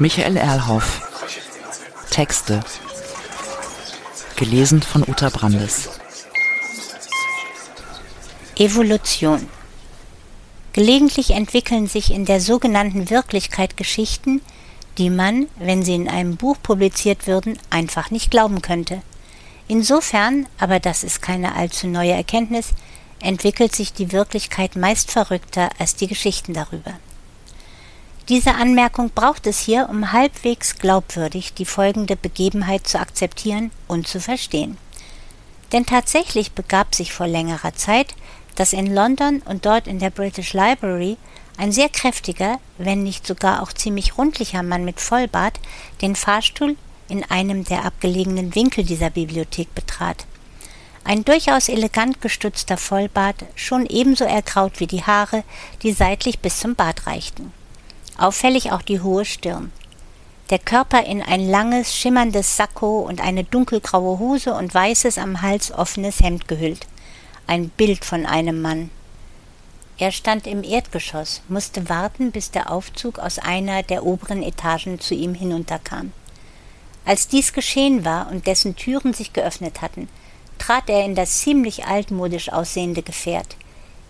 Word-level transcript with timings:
Michael 0.00 0.38
Erlhoff. 0.38 1.02
Texte. 2.10 2.60
Gelesen 4.36 4.80
von 4.80 5.02
Uta 5.06 5.28
Brandes. 5.28 5.90
Evolution. 8.56 9.46
Gelegentlich 10.72 11.32
entwickeln 11.32 11.86
sich 11.86 12.14
in 12.14 12.24
der 12.24 12.40
sogenannten 12.40 13.10
Wirklichkeit 13.10 13.76
Geschichten, 13.76 14.40
die 14.96 15.10
man, 15.10 15.48
wenn 15.58 15.84
sie 15.84 15.96
in 15.96 16.08
einem 16.08 16.36
Buch 16.36 16.56
publiziert 16.62 17.26
würden, 17.26 17.58
einfach 17.68 18.10
nicht 18.10 18.30
glauben 18.30 18.62
könnte. 18.62 19.02
Insofern, 19.68 20.46
aber 20.58 20.80
das 20.80 21.04
ist 21.04 21.20
keine 21.20 21.54
allzu 21.54 21.86
neue 21.88 22.12
Erkenntnis, 22.12 22.70
entwickelt 23.20 23.76
sich 23.76 23.92
die 23.92 24.12
Wirklichkeit 24.12 24.76
meist 24.76 25.10
verrückter 25.10 25.68
als 25.78 25.94
die 25.94 26.06
Geschichten 26.06 26.54
darüber. 26.54 26.94
Diese 28.28 28.54
Anmerkung 28.54 29.10
braucht 29.10 29.46
es 29.46 29.58
hier, 29.58 29.88
um 29.90 30.12
halbwegs 30.12 30.76
glaubwürdig 30.76 31.54
die 31.54 31.64
folgende 31.64 32.16
Begebenheit 32.16 32.86
zu 32.86 33.00
akzeptieren 33.00 33.72
und 33.88 34.06
zu 34.06 34.20
verstehen. 34.20 34.76
Denn 35.72 35.86
tatsächlich 35.86 36.52
begab 36.52 36.94
sich 36.94 37.12
vor 37.12 37.26
längerer 37.26 37.74
Zeit, 37.74 38.14
dass 38.54 38.72
in 38.72 38.92
London 38.92 39.42
und 39.46 39.66
dort 39.66 39.86
in 39.86 39.98
der 39.98 40.10
British 40.10 40.52
Library 40.52 41.16
ein 41.56 41.72
sehr 41.72 41.88
kräftiger, 41.88 42.58
wenn 42.78 43.02
nicht 43.02 43.26
sogar 43.26 43.62
auch 43.62 43.72
ziemlich 43.72 44.16
rundlicher 44.16 44.62
Mann 44.62 44.84
mit 44.84 45.00
Vollbart 45.00 45.58
den 46.00 46.16
Fahrstuhl 46.16 46.76
in 47.08 47.24
einem 47.24 47.64
der 47.64 47.84
abgelegenen 47.84 48.54
Winkel 48.54 48.84
dieser 48.84 49.10
Bibliothek 49.10 49.74
betrat. 49.74 50.26
Ein 51.02 51.24
durchaus 51.24 51.68
elegant 51.68 52.20
gestutzter 52.20 52.76
Vollbart, 52.76 53.44
schon 53.56 53.86
ebenso 53.86 54.24
ergraut 54.24 54.78
wie 54.78 54.86
die 54.86 55.02
Haare, 55.02 55.42
die 55.82 55.92
seitlich 55.92 56.38
bis 56.40 56.60
zum 56.60 56.74
Bart 56.74 57.06
reichten 57.06 57.52
auffällig 58.20 58.72
auch 58.72 58.82
die 58.82 59.00
hohe 59.00 59.24
Stirn. 59.24 59.72
Der 60.50 60.58
Körper 60.58 61.04
in 61.04 61.22
ein 61.22 61.48
langes, 61.48 61.96
schimmerndes 61.96 62.56
Sakko 62.56 63.00
und 63.00 63.20
eine 63.20 63.44
dunkelgraue 63.44 64.18
Hose 64.18 64.52
und 64.52 64.74
weißes 64.74 65.16
am 65.18 65.42
Hals 65.42 65.72
offenes 65.72 66.20
Hemd 66.20 66.48
gehüllt. 66.48 66.86
Ein 67.46 67.68
Bild 67.70 68.04
von 68.04 68.26
einem 68.26 68.60
Mann. 68.60 68.90
Er 69.96 70.12
stand 70.12 70.46
im 70.46 70.64
Erdgeschoss, 70.64 71.42
musste 71.48 71.88
warten, 71.88 72.32
bis 72.32 72.50
der 72.50 72.70
Aufzug 72.72 73.18
aus 73.18 73.38
einer 73.38 73.82
der 73.82 74.04
oberen 74.04 74.42
Etagen 74.42 74.98
zu 74.98 75.14
ihm 75.14 75.34
hinunterkam. 75.34 76.12
Als 77.04 77.28
dies 77.28 77.52
geschehen 77.52 78.04
war 78.04 78.30
und 78.30 78.46
dessen 78.46 78.76
Türen 78.76 79.14
sich 79.14 79.32
geöffnet 79.32 79.82
hatten, 79.82 80.08
trat 80.58 80.88
er 80.88 81.04
in 81.04 81.14
das 81.14 81.38
ziemlich 81.38 81.86
altmodisch 81.86 82.52
aussehende 82.52 83.02
Gefährt 83.02 83.56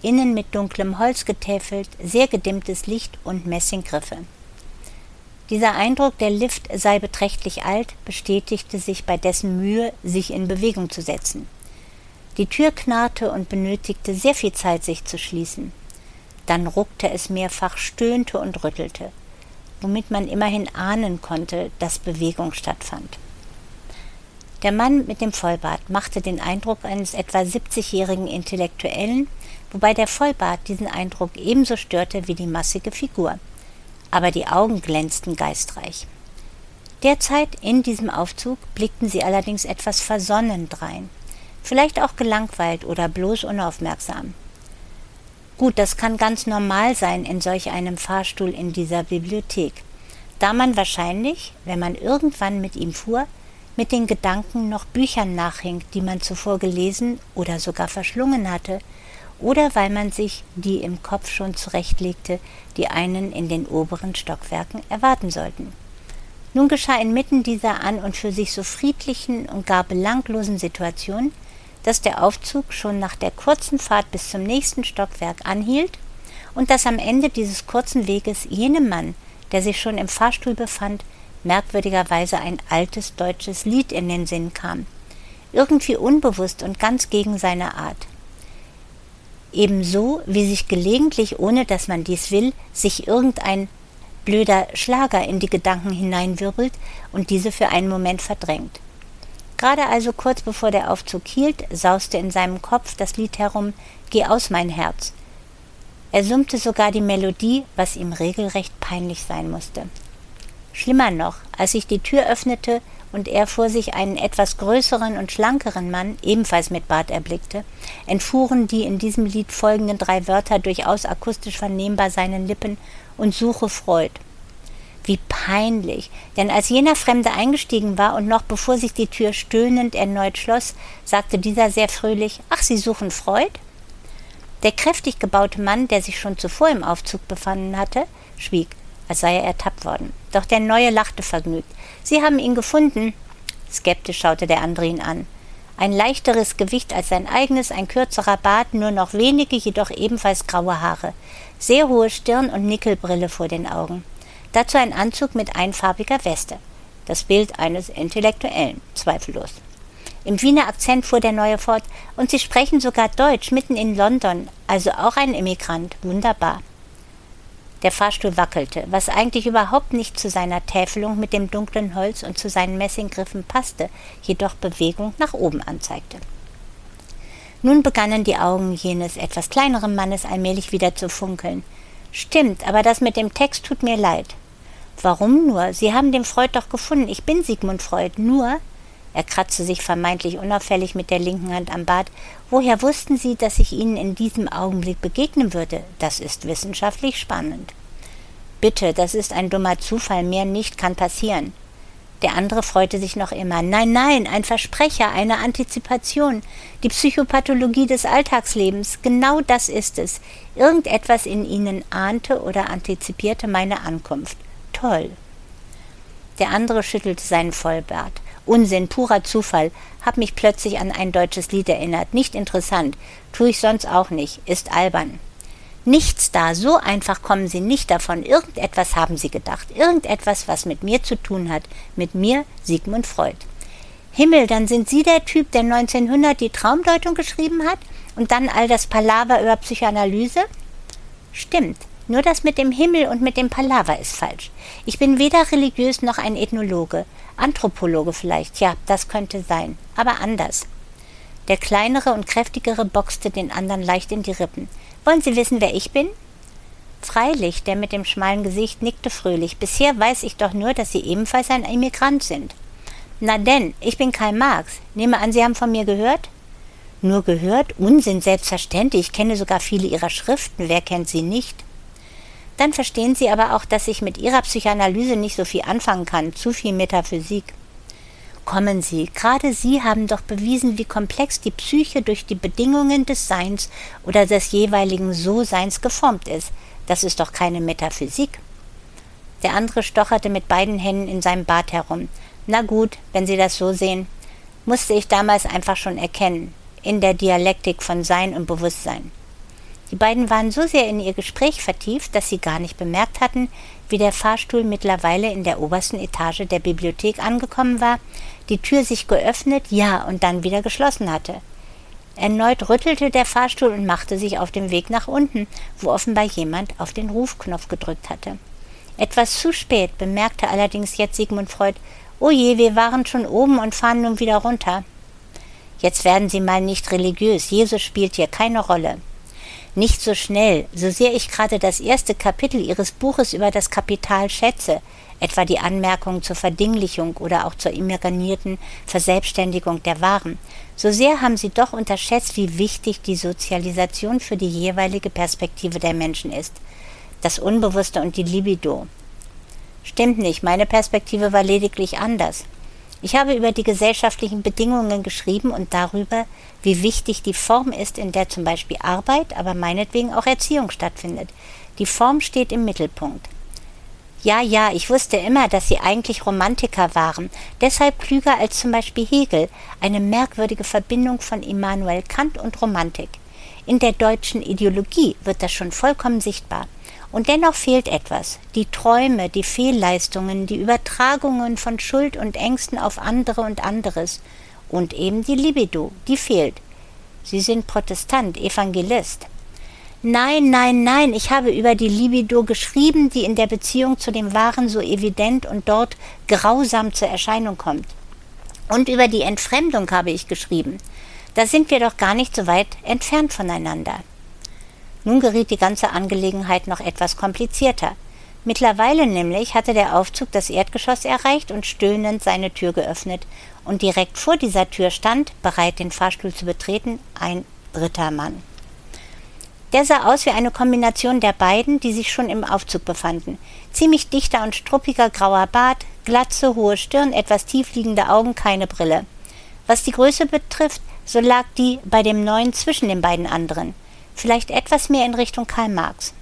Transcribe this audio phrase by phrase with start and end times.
[0.03, 4.19] innen mit dunklem Holz getäfelt, sehr gedimmtes Licht und Messinggriffe.
[5.51, 10.91] Dieser Eindruck, der Lift sei beträchtlich alt, bestätigte sich bei dessen Mühe, sich in Bewegung
[10.91, 11.49] zu setzen.
[12.37, 15.73] Die Tür knarrte und benötigte sehr viel Zeit, sich zu schließen.
[16.47, 19.11] Dann ruckte es mehrfach, stöhnte und rüttelte,
[19.81, 23.19] womit man immerhin ahnen konnte, dass Bewegung stattfand.
[24.63, 29.27] Der Mann mit dem Vollbart machte den Eindruck eines etwa 70-jährigen Intellektuellen,
[29.73, 33.39] wobei der Vollbart diesen Eindruck ebenso störte wie die massige Figur.
[34.11, 36.07] Aber die Augen glänzten geistreich.
[37.03, 41.09] Derzeit in diesem Aufzug blickten sie allerdings etwas versonnen drein,
[41.63, 44.35] vielleicht auch gelangweilt oder bloß unaufmerksam.
[45.57, 49.73] Gut, das kann ganz normal sein in solch einem Fahrstuhl in dieser Bibliothek,
[50.39, 53.27] da man wahrscheinlich, wenn man irgendwann mit ihm fuhr,
[53.77, 58.81] mit den Gedanken noch Büchern nachhing, die man zuvor gelesen oder sogar verschlungen hatte,
[59.41, 62.39] oder weil man sich die im Kopf schon zurechtlegte,
[62.77, 65.73] die einen in den oberen Stockwerken erwarten sollten.
[66.53, 71.33] Nun geschah inmitten dieser an und für sich so friedlichen und gar belanglosen Situation,
[71.85, 75.99] dass der Aufzug schon nach der kurzen Fahrt bis zum nächsten Stockwerk anhielt
[76.55, 79.15] und dass am Ende dieses kurzen Weges jenem Mann,
[79.53, 81.05] der sich schon im Fahrstuhl befand,
[81.45, 84.87] merkwürdigerweise ein altes deutsches Lied in den Sinn kam,
[85.53, 88.07] irgendwie unbewusst und ganz gegen seine Art
[89.53, 93.69] ebenso wie sich gelegentlich, ohne dass man dies will, sich irgendein
[94.25, 96.73] blöder Schlager in die Gedanken hineinwirbelt
[97.13, 98.81] und diese für einen Moment verdrängt.
[99.57, 103.75] Gerade also kurz bevor der Aufzug hielt, sauste in seinem Kopf das Lied herum
[104.09, 105.13] Geh aus mein Herz.
[106.13, 109.83] Er summte sogar die Melodie, was ihm regelrecht peinlich sein musste.
[110.73, 112.81] Schlimmer noch, als sich die Tür öffnete
[113.13, 117.65] und er vor sich einen etwas größeren und schlankeren Mann, ebenfalls mit Bart, erblickte,
[118.07, 122.79] entfuhren die in diesem Lied folgenden drei Wörter durchaus akustisch vernehmbar seinen Lippen
[123.17, 124.13] und suche Freud.
[125.05, 129.95] Wie peinlich, denn als jener Fremde eingestiegen war und noch bevor sich die Tür stöhnend
[129.95, 133.51] erneut schloss, sagte dieser sehr fröhlich Ach, Sie suchen Freud?
[134.63, 138.05] Der kräftig gebaute Mann, der sich schon zuvor im Aufzug befanden hatte,
[138.37, 138.69] schwieg
[139.11, 140.13] als sei er ertappt worden.
[140.31, 141.69] Doch der Neue lachte vergnügt.
[142.05, 143.13] Sie haben ihn gefunden.
[143.71, 145.27] Skeptisch schaute der andere ihn an.
[145.77, 150.81] Ein leichteres Gewicht als sein eigenes, ein kürzerer Bart, nur noch wenige, jedoch ebenfalls graue
[150.81, 151.13] Haare,
[151.59, 154.05] sehr hohe Stirn und Nickelbrille vor den Augen.
[154.53, 156.59] Dazu ein Anzug mit einfarbiger Weste.
[157.07, 159.55] Das Bild eines Intellektuellen, zweifellos.
[160.23, 161.83] Im Wiener Akzent fuhr der Neue fort,
[162.17, 166.61] und Sie sprechen sogar Deutsch mitten in London, also auch ein Immigrant, wunderbar.
[167.83, 172.37] Der Fahrstuhl wackelte, was eigentlich überhaupt nicht zu seiner Täfelung mit dem dunklen Holz und
[172.37, 173.89] zu seinen Messinggriffen passte,
[174.23, 176.19] jedoch Bewegung nach oben anzeigte.
[177.63, 181.63] Nun begannen die Augen jenes etwas kleineren Mannes allmählich wieder zu funkeln.
[182.13, 184.35] Stimmt, aber das mit dem Text tut mir leid.
[185.03, 185.73] Warum nur?
[185.73, 187.09] Sie haben den Freud doch gefunden.
[187.09, 188.13] Ich bin Sigmund Freud.
[188.17, 188.61] Nur,
[189.13, 192.11] er kratzte sich vermeintlich unauffällig mit der linken Hand am Bart.
[192.49, 195.83] Woher wussten Sie, dass ich Ihnen in diesem Augenblick begegnen würde?
[195.99, 197.75] Das ist wissenschaftlich spannend.
[198.61, 201.53] Bitte, das ist ein dummer Zufall, mehr nicht kann passieren.
[202.23, 203.63] Der andere freute sich noch immer.
[203.63, 206.43] Nein, nein, ein Versprecher, eine Antizipation.
[206.83, 210.21] Die Psychopathologie des Alltagslebens, genau das ist es.
[210.55, 214.37] Irgendetwas in Ihnen ahnte oder antizipierte meine Ankunft.
[214.75, 215.11] Toll.
[216.39, 218.21] Der andere schüttelte seinen Vollbart.
[218.51, 219.71] Unsinn, purer Zufall.
[220.05, 222.15] Hab mich plötzlich an ein deutsches Lied erinnert.
[222.15, 222.97] Nicht interessant.
[223.33, 224.41] Tu ich sonst auch nicht.
[224.45, 225.21] Ist albern.
[225.85, 228.25] Nichts da, so einfach kommen sie nicht davon.
[228.25, 229.69] Irgendetwas haben sie gedacht.
[229.77, 231.63] Irgendetwas, was mit mir zu tun hat.
[231.95, 233.37] Mit mir, Sigmund Freud.
[234.11, 237.79] Himmel, dann sind Sie der Typ, der 1900 die Traumdeutung geschrieben hat
[238.17, 240.41] und dann all das Palaver über Psychoanalyse?
[241.33, 241.79] Stimmt.
[242.11, 244.51] Nur das mit dem Himmel und mit dem Palaver ist falsch.
[244.85, 247.05] Ich bin weder religiös noch ein Ethnologe.
[247.37, 249.79] Anthropologe vielleicht, ja, das könnte sein.
[249.95, 250.67] Aber anders.
[251.47, 254.69] Der kleinere und kräftigere boxte den anderen leicht in die Rippen.
[255.05, 256.09] Wollen Sie wissen, wer ich bin?
[257.01, 259.59] Freilich, der mit dem schmalen Gesicht nickte fröhlich.
[259.59, 262.57] Bisher weiß ich doch nur, dass Sie ebenfalls ein Immigrant sind.
[263.21, 264.81] Na denn, ich bin Karl Marx.
[264.97, 266.29] Nehme an, Sie haben von mir gehört?
[267.03, 267.79] Nur gehört?
[267.79, 269.01] Unsinn, selbstverständlich.
[269.01, 270.69] Ich kenne sogar viele Ihrer Schriften.
[270.69, 271.55] Wer kennt sie nicht?
[272.61, 276.35] Dann verstehen Sie aber auch, dass ich mit Ihrer Psychoanalyse nicht so viel anfangen kann.
[276.35, 277.55] Zu viel Metaphysik.
[278.45, 283.27] Kommen Sie, gerade Sie haben doch bewiesen, wie komplex die Psyche durch die Bedingungen des
[283.27, 283.71] Seins
[284.05, 286.53] oder des jeweiligen So-Seins geformt ist.
[286.87, 288.41] Das ist doch keine Metaphysik.
[289.43, 292.11] Der andere stocherte mit beiden Händen in seinem Bart herum.
[292.47, 294.07] Na gut, wenn Sie das so sehen,
[294.67, 296.53] musste ich damals einfach schon erkennen,
[296.83, 299.13] in der Dialektik von Sein und Bewusstsein.
[299.91, 303.49] Die beiden waren so sehr in ihr Gespräch vertieft, dass sie gar nicht bemerkt hatten,
[303.89, 307.99] wie der Fahrstuhl mittlerweile in der obersten Etage der Bibliothek angekommen war,
[308.49, 311.41] die Tür sich geöffnet, ja, und dann wieder geschlossen hatte.
[312.15, 315.49] Erneut rüttelte der Fahrstuhl und machte sich auf den Weg nach unten,
[315.79, 318.39] wo offenbar jemand auf den Rufknopf gedrückt hatte.
[318.97, 321.79] Etwas zu spät bemerkte allerdings jetzt Sigmund Freud,
[322.21, 324.85] oh je, wir waren schon oben und fahren nun wieder runter.
[325.81, 328.99] Jetzt werden Sie mal nicht religiös, Jesus spielt hier keine Rolle.
[329.77, 334.29] Nicht so schnell, so sehr ich gerade das erste Kapitel Ihres Buches über das Kapital
[334.29, 334.83] schätze,
[335.21, 340.39] etwa die Anmerkungen zur Verdinglichung oder auch zur imaginierten Verselbstständigung der Waren,
[340.75, 345.95] so sehr haben Sie doch unterschätzt, wie wichtig die Sozialisation für die jeweilige Perspektive der
[345.95, 346.55] Menschen ist.
[347.21, 348.87] Das Unbewusste und die Libido.
[349.85, 352.45] Stimmt nicht, meine Perspektive war lediglich anders.
[353.03, 356.27] Ich habe über die gesellschaftlichen Bedingungen geschrieben und darüber,
[356.63, 361.31] wie wichtig die Form ist, in der zum Beispiel Arbeit, aber meinetwegen auch Erziehung stattfindet.
[361.79, 363.27] Die Form steht im Mittelpunkt.
[364.23, 367.31] Ja, ja, ich wusste immer, dass sie eigentlich Romantiker waren,
[367.63, 369.49] deshalb klüger als zum Beispiel Hegel,
[369.81, 373.09] eine merkwürdige Verbindung von Immanuel Kant und Romantik.
[373.65, 376.67] In der deutschen Ideologie wird das schon vollkommen sichtbar.
[377.13, 378.39] Und dennoch fehlt etwas.
[378.55, 384.21] Die Träume, die Fehlleistungen, die Übertragungen von Schuld und Ängsten auf andere und anderes.
[384.69, 386.61] Und eben die Libido, die fehlt.
[387.25, 389.27] Sie sind Protestant, Evangelist.
[390.03, 394.33] Nein, nein, nein, ich habe über die Libido geschrieben, die in der Beziehung zu dem
[394.33, 395.97] Wahren so evident und dort
[396.27, 397.87] grausam zur Erscheinung kommt.
[398.71, 400.79] Und über die Entfremdung habe ich geschrieben.
[401.35, 404.01] Da sind wir doch gar nicht so weit entfernt voneinander.
[405.05, 407.93] Nun geriet die ganze Angelegenheit noch etwas komplizierter.
[408.45, 413.27] Mittlerweile nämlich hatte der Aufzug das Erdgeschoss erreicht und stöhnend seine Tür geöffnet,
[413.65, 418.43] und direkt vor dieser Tür stand, bereit den Fahrstuhl zu betreten, ein dritter Mann.
[419.73, 423.39] Der sah aus wie eine Kombination der beiden, die sich schon im Aufzug befanden.
[423.73, 429.05] Ziemlich dichter und struppiger grauer Bart, glatze, hohe Stirn, etwas tiefliegende Augen, keine Brille.
[429.67, 433.75] Was die Größe betrifft, so lag die bei dem Neuen zwischen den beiden anderen
[434.21, 436.13] vielleicht etwas mehr in Richtung Karl Marx.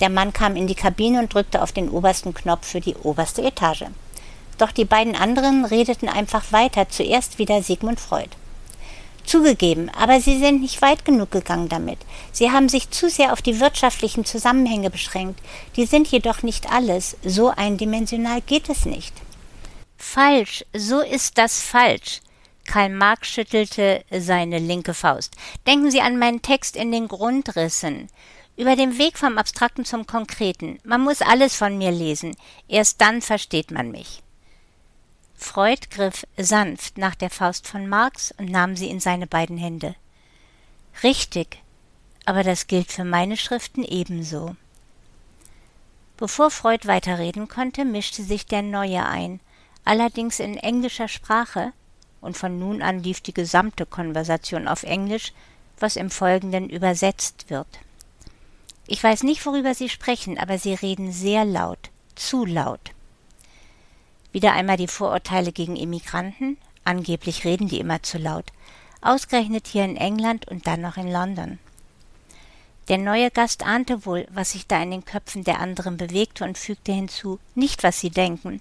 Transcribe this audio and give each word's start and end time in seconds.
Der 0.00 0.08
Mann 0.08 0.32
kam 0.32 0.56
in 0.56 0.66
die 0.66 0.74
Kabine 0.74 1.20
und 1.20 1.32
drückte 1.32 1.62
auf 1.62 1.72
den 1.72 1.90
obersten 1.90 2.32
Knopf 2.32 2.66
für 2.66 2.80
die 2.80 2.96
oberste 2.96 3.42
Etage. 3.42 3.84
Doch 4.56 4.72
die 4.72 4.84
beiden 4.84 5.14
anderen 5.14 5.64
redeten 5.64 6.08
einfach 6.08 6.52
weiter, 6.52 6.88
zuerst 6.88 7.38
wieder 7.38 7.62
Sigmund 7.62 8.00
Freud. 8.00 8.30
Zugegeben, 9.24 9.90
aber 9.90 10.20
sie 10.20 10.38
sind 10.38 10.62
nicht 10.62 10.80
weit 10.82 11.04
genug 11.04 11.30
gegangen 11.30 11.68
damit. 11.68 11.98
Sie 12.32 12.50
haben 12.50 12.68
sich 12.68 12.90
zu 12.90 13.08
sehr 13.08 13.32
auf 13.32 13.42
die 13.42 13.60
wirtschaftlichen 13.60 14.24
Zusammenhänge 14.24 14.90
beschränkt. 14.90 15.40
Die 15.76 15.86
sind 15.86 16.08
jedoch 16.08 16.42
nicht 16.42 16.72
alles. 16.72 17.16
So 17.22 17.50
eindimensional 17.50 18.40
geht 18.40 18.68
es 18.68 18.86
nicht. 18.86 19.14
Falsch, 19.98 20.64
so 20.74 21.00
ist 21.00 21.36
das 21.36 21.60
falsch. 21.60 22.20
Karl 22.70 22.90
Marx 22.90 23.26
schüttelte 23.26 24.04
seine 24.12 24.60
linke 24.60 24.94
Faust. 24.94 25.34
Denken 25.66 25.90
Sie 25.90 26.02
an 26.02 26.20
meinen 26.20 26.40
Text 26.40 26.76
in 26.76 26.92
den 26.92 27.08
Grundrissen. 27.08 28.06
Über 28.56 28.76
den 28.76 28.96
Weg 28.96 29.18
vom 29.18 29.38
Abstrakten 29.38 29.84
zum 29.84 30.06
Konkreten. 30.06 30.78
Man 30.84 31.00
muss 31.00 31.20
alles 31.20 31.56
von 31.56 31.78
mir 31.78 31.90
lesen. 31.90 32.36
Erst 32.68 33.00
dann 33.00 33.22
versteht 33.22 33.72
man 33.72 33.90
mich. 33.90 34.22
Freud 35.34 35.88
griff 35.90 36.24
sanft 36.36 36.96
nach 36.96 37.16
der 37.16 37.30
Faust 37.30 37.66
von 37.66 37.88
Marx 37.88 38.32
und 38.38 38.48
nahm 38.48 38.76
sie 38.76 38.88
in 38.88 39.00
seine 39.00 39.26
beiden 39.26 39.58
Hände. 39.58 39.96
Richtig, 41.02 41.58
aber 42.24 42.44
das 42.44 42.68
gilt 42.68 42.92
für 42.92 43.04
meine 43.04 43.36
Schriften 43.36 43.82
ebenso. 43.82 44.54
Bevor 46.16 46.52
Freud 46.52 46.86
weiterreden 46.86 47.48
konnte, 47.48 47.84
mischte 47.84 48.22
sich 48.22 48.46
der 48.46 48.62
Neue 48.62 49.04
ein, 49.04 49.40
allerdings 49.84 50.38
in 50.38 50.56
englischer 50.56 51.08
Sprache, 51.08 51.72
und 52.20 52.36
von 52.36 52.58
nun 52.58 52.82
an 52.82 53.02
lief 53.02 53.20
die 53.20 53.34
gesamte 53.34 53.86
Konversation 53.86 54.68
auf 54.68 54.82
Englisch, 54.82 55.32
was 55.78 55.96
im 55.96 56.10
Folgenden 56.10 56.68
übersetzt 56.68 57.50
wird. 57.50 57.66
Ich 58.86 59.02
weiß 59.02 59.22
nicht, 59.22 59.44
worüber 59.46 59.74
Sie 59.74 59.88
sprechen, 59.88 60.38
aber 60.38 60.58
Sie 60.58 60.74
reden 60.74 61.12
sehr 61.12 61.44
laut, 61.44 61.90
zu 62.16 62.44
laut. 62.44 62.92
Wieder 64.32 64.52
einmal 64.52 64.76
die 64.76 64.88
Vorurteile 64.88 65.52
gegen 65.52 65.76
Immigranten, 65.76 66.56
angeblich 66.84 67.44
reden 67.44 67.68
die 67.68 67.80
immer 67.80 68.02
zu 68.02 68.18
laut, 68.18 68.46
ausgerechnet 69.00 69.66
hier 69.66 69.84
in 69.84 69.96
England 69.96 70.48
und 70.48 70.66
dann 70.66 70.80
noch 70.80 70.96
in 70.96 71.10
London. 71.10 71.58
Der 72.88 72.98
neue 72.98 73.30
Gast 73.30 73.64
ahnte 73.64 74.04
wohl, 74.04 74.26
was 74.32 74.52
sich 74.52 74.66
da 74.66 74.82
in 74.82 74.90
den 74.90 75.04
Köpfen 75.04 75.44
der 75.44 75.60
anderen 75.60 75.96
bewegte 75.96 76.44
und 76.44 76.58
fügte 76.58 76.92
hinzu, 76.92 77.38
nicht 77.54 77.84
was 77.84 78.00
sie 78.00 78.10
denken, 78.10 78.60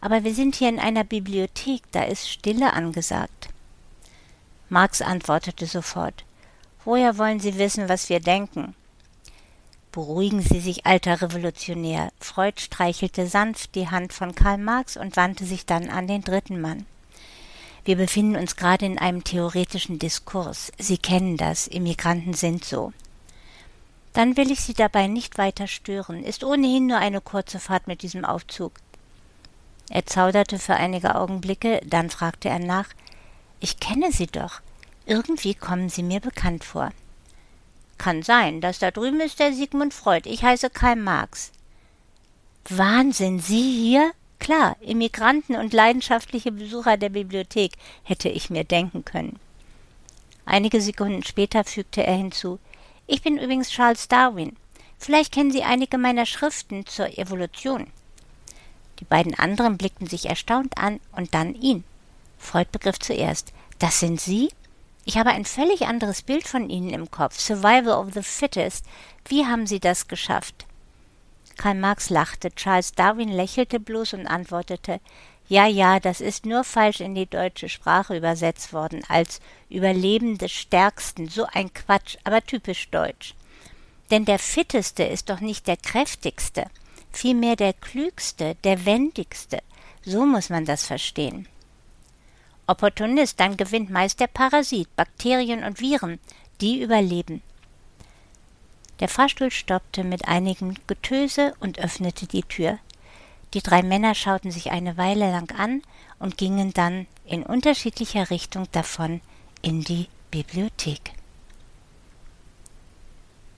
Aber 0.00 0.24
wir 0.24 0.34
sind 0.34 0.56
hier 0.56 0.68
in 0.68 0.78
einer 0.78 1.04
Bibliothek, 1.04 1.82
da 1.92 2.02
ist 2.02 2.28
Stille 2.28 2.72
angesagt. 2.72 3.48
Marx 4.68 5.00
antwortete 5.00 5.66
sofort. 5.66 6.24
Woher 6.84 7.18
wollen 7.18 7.40
Sie 7.40 7.58
wissen, 7.58 7.88
was 7.88 8.08
wir 8.08 8.20
denken? 8.20 8.74
Beruhigen 9.92 10.42
Sie 10.42 10.60
sich, 10.60 10.84
alter 10.86 11.22
Revolutionär. 11.22 12.10
Freud 12.20 12.60
streichelte 12.60 13.26
sanft 13.26 13.74
die 13.74 13.88
Hand 13.88 14.12
von 14.12 14.34
Karl 14.34 14.58
Marx 14.58 14.96
und 14.96 15.16
wandte 15.16 15.46
sich 15.46 15.66
dann 15.66 15.88
an 15.88 16.06
den 16.06 16.22
dritten 16.22 16.60
Mann. 16.60 16.84
Wir 17.86 17.96
befinden 17.96 18.36
uns 18.36 18.56
gerade 18.56 18.84
in 18.84 18.98
einem 18.98 19.24
theoretischen 19.24 19.98
Diskurs. 19.98 20.72
Sie 20.76 20.98
kennen 20.98 21.36
das, 21.36 21.66
Immigranten 21.68 22.34
sind 22.34 22.64
so. 22.64 22.92
Dann 24.12 24.36
will 24.36 24.50
ich 24.50 24.60
Sie 24.60 24.74
dabei 24.74 25.06
nicht 25.06 25.38
weiter 25.38 25.66
stören. 25.66 26.24
Ist 26.24 26.42
ohnehin 26.42 26.86
nur 26.86 26.98
eine 26.98 27.20
kurze 27.20 27.60
Fahrt 27.60 27.86
mit 27.86 28.02
diesem 28.02 28.24
Aufzug. 28.24 28.72
Er 29.88 30.06
zauderte 30.06 30.58
für 30.58 30.74
einige 30.74 31.14
Augenblicke, 31.14 31.80
dann 31.84 32.10
fragte 32.10 32.48
er 32.48 32.58
nach 32.58 32.88
Ich 33.60 33.78
kenne 33.78 34.12
Sie 34.12 34.26
doch. 34.26 34.60
Irgendwie 35.06 35.54
kommen 35.54 35.88
Sie 35.88 36.02
mir 36.02 36.20
bekannt 36.20 36.64
vor. 36.64 36.90
Kann 37.98 38.22
sein, 38.22 38.60
das 38.60 38.78
da 38.78 38.90
drüben 38.90 39.20
ist 39.20 39.38
der 39.38 39.52
Sigmund 39.52 39.94
Freud. 39.94 40.28
Ich 40.28 40.42
heiße 40.42 40.70
Karl 40.70 40.96
Marx. 40.96 41.52
Wahnsinn, 42.68 43.38
Sie 43.38 43.62
hier? 43.62 44.12
Klar, 44.38 44.76
Immigranten 44.80 45.56
und 45.56 45.72
leidenschaftliche 45.72 46.52
Besucher 46.52 46.96
der 46.96 47.08
Bibliothek, 47.08 47.72
hätte 48.02 48.28
ich 48.28 48.50
mir 48.50 48.64
denken 48.64 49.04
können. 49.04 49.38
Einige 50.44 50.80
Sekunden 50.80 51.24
später 51.24 51.64
fügte 51.64 52.04
er 52.04 52.16
hinzu 52.16 52.58
Ich 53.06 53.22
bin 53.22 53.38
übrigens 53.38 53.70
Charles 53.70 54.08
Darwin. 54.08 54.56
Vielleicht 54.98 55.32
kennen 55.32 55.52
Sie 55.52 55.62
einige 55.62 55.98
meiner 55.98 56.26
Schriften 56.26 56.86
zur 56.86 57.18
Evolution. 57.18 57.86
Die 59.00 59.04
beiden 59.04 59.34
anderen 59.34 59.76
blickten 59.76 60.06
sich 60.06 60.26
erstaunt 60.26 60.78
an 60.78 61.00
und 61.12 61.34
dann 61.34 61.54
ihn. 61.54 61.84
Freud 62.38 62.68
begriff 62.72 62.98
zuerst 62.98 63.52
Das 63.78 64.00
sind 64.00 64.20
Sie? 64.20 64.50
Ich 65.04 65.18
habe 65.18 65.30
ein 65.30 65.44
völlig 65.44 65.86
anderes 65.86 66.22
Bild 66.22 66.48
von 66.48 66.68
Ihnen 66.68 66.90
im 66.90 67.10
Kopf. 67.10 67.38
Survival 67.38 67.92
of 67.98 68.12
the 68.14 68.22
Fittest. 68.22 68.84
Wie 69.26 69.46
haben 69.46 69.66
Sie 69.66 69.78
das 69.78 70.08
geschafft? 70.08 70.66
Karl 71.56 71.74
Marx 71.74 72.10
lachte, 72.10 72.50
Charles 72.54 72.92
Darwin 72.92 73.28
lächelte 73.28 73.80
bloß 73.80 74.14
und 74.14 74.26
antwortete 74.26 75.00
Ja, 75.48 75.66
ja, 75.66 76.00
das 76.00 76.20
ist 76.20 76.44
nur 76.44 76.64
falsch 76.64 77.00
in 77.00 77.14
die 77.14 77.26
deutsche 77.26 77.68
Sprache 77.68 78.16
übersetzt 78.16 78.72
worden, 78.72 79.02
als 79.08 79.40
Überleben 79.70 80.38
des 80.38 80.52
Stärksten, 80.52 81.28
so 81.28 81.46
ein 81.52 81.72
Quatsch, 81.72 82.16
aber 82.24 82.42
typisch 82.42 82.90
deutsch. 82.90 83.34
Denn 84.10 84.24
der 84.24 84.38
Fitteste 84.38 85.04
ist 85.04 85.30
doch 85.30 85.40
nicht 85.40 85.66
der 85.66 85.76
kräftigste, 85.76 86.66
vielmehr 87.16 87.56
der 87.56 87.72
klügste, 87.72 88.56
der 88.64 88.84
wendigste. 88.84 89.58
So 90.02 90.24
muss 90.24 90.50
man 90.50 90.64
das 90.64 90.84
verstehen. 90.84 91.48
Opportunist, 92.66 93.38
dann 93.38 93.56
gewinnt 93.56 93.90
meist 93.90 94.20
der 94.20 94.26
Parasit, 94.26 94.94
Bakterien 94.96 95.64
und 95.64 95.80
Viren, 95.80 96.18
die 96.60 96.82
überleben. 96.82 97.42
Der 99.00 99.08
Fahrstuhl 99.08 99.50
stoppte 99.50 100.04
mit 100.04 100.26
einigem 100.26 100.74
Getöse 100.86 101.54
und 101.60 101.78
öffnete 101.78 102.26
die 102.26 102.42
Tür. 102.42 102.78
Die 103.54 103.62
drei 103.62 103.82
Männer 103.82 104.14
schauten 104.14 104.50
sich 104.50 104.70
eine 104.70 104.96
Weile 104.96 105.30
lang 105.30 105.52
an 105.56 105.82
und 106.18 106.38
gingen 106.38 106.72
dann 106.72 107.06
in 107.24 107.42
unterschiedlicher 107.42 108.30
Richtung 108.30 108.66
davon 108.72 109.20
in 109.62 109.82
die 109.82 110.08
Bibliothek. 110.30 111.15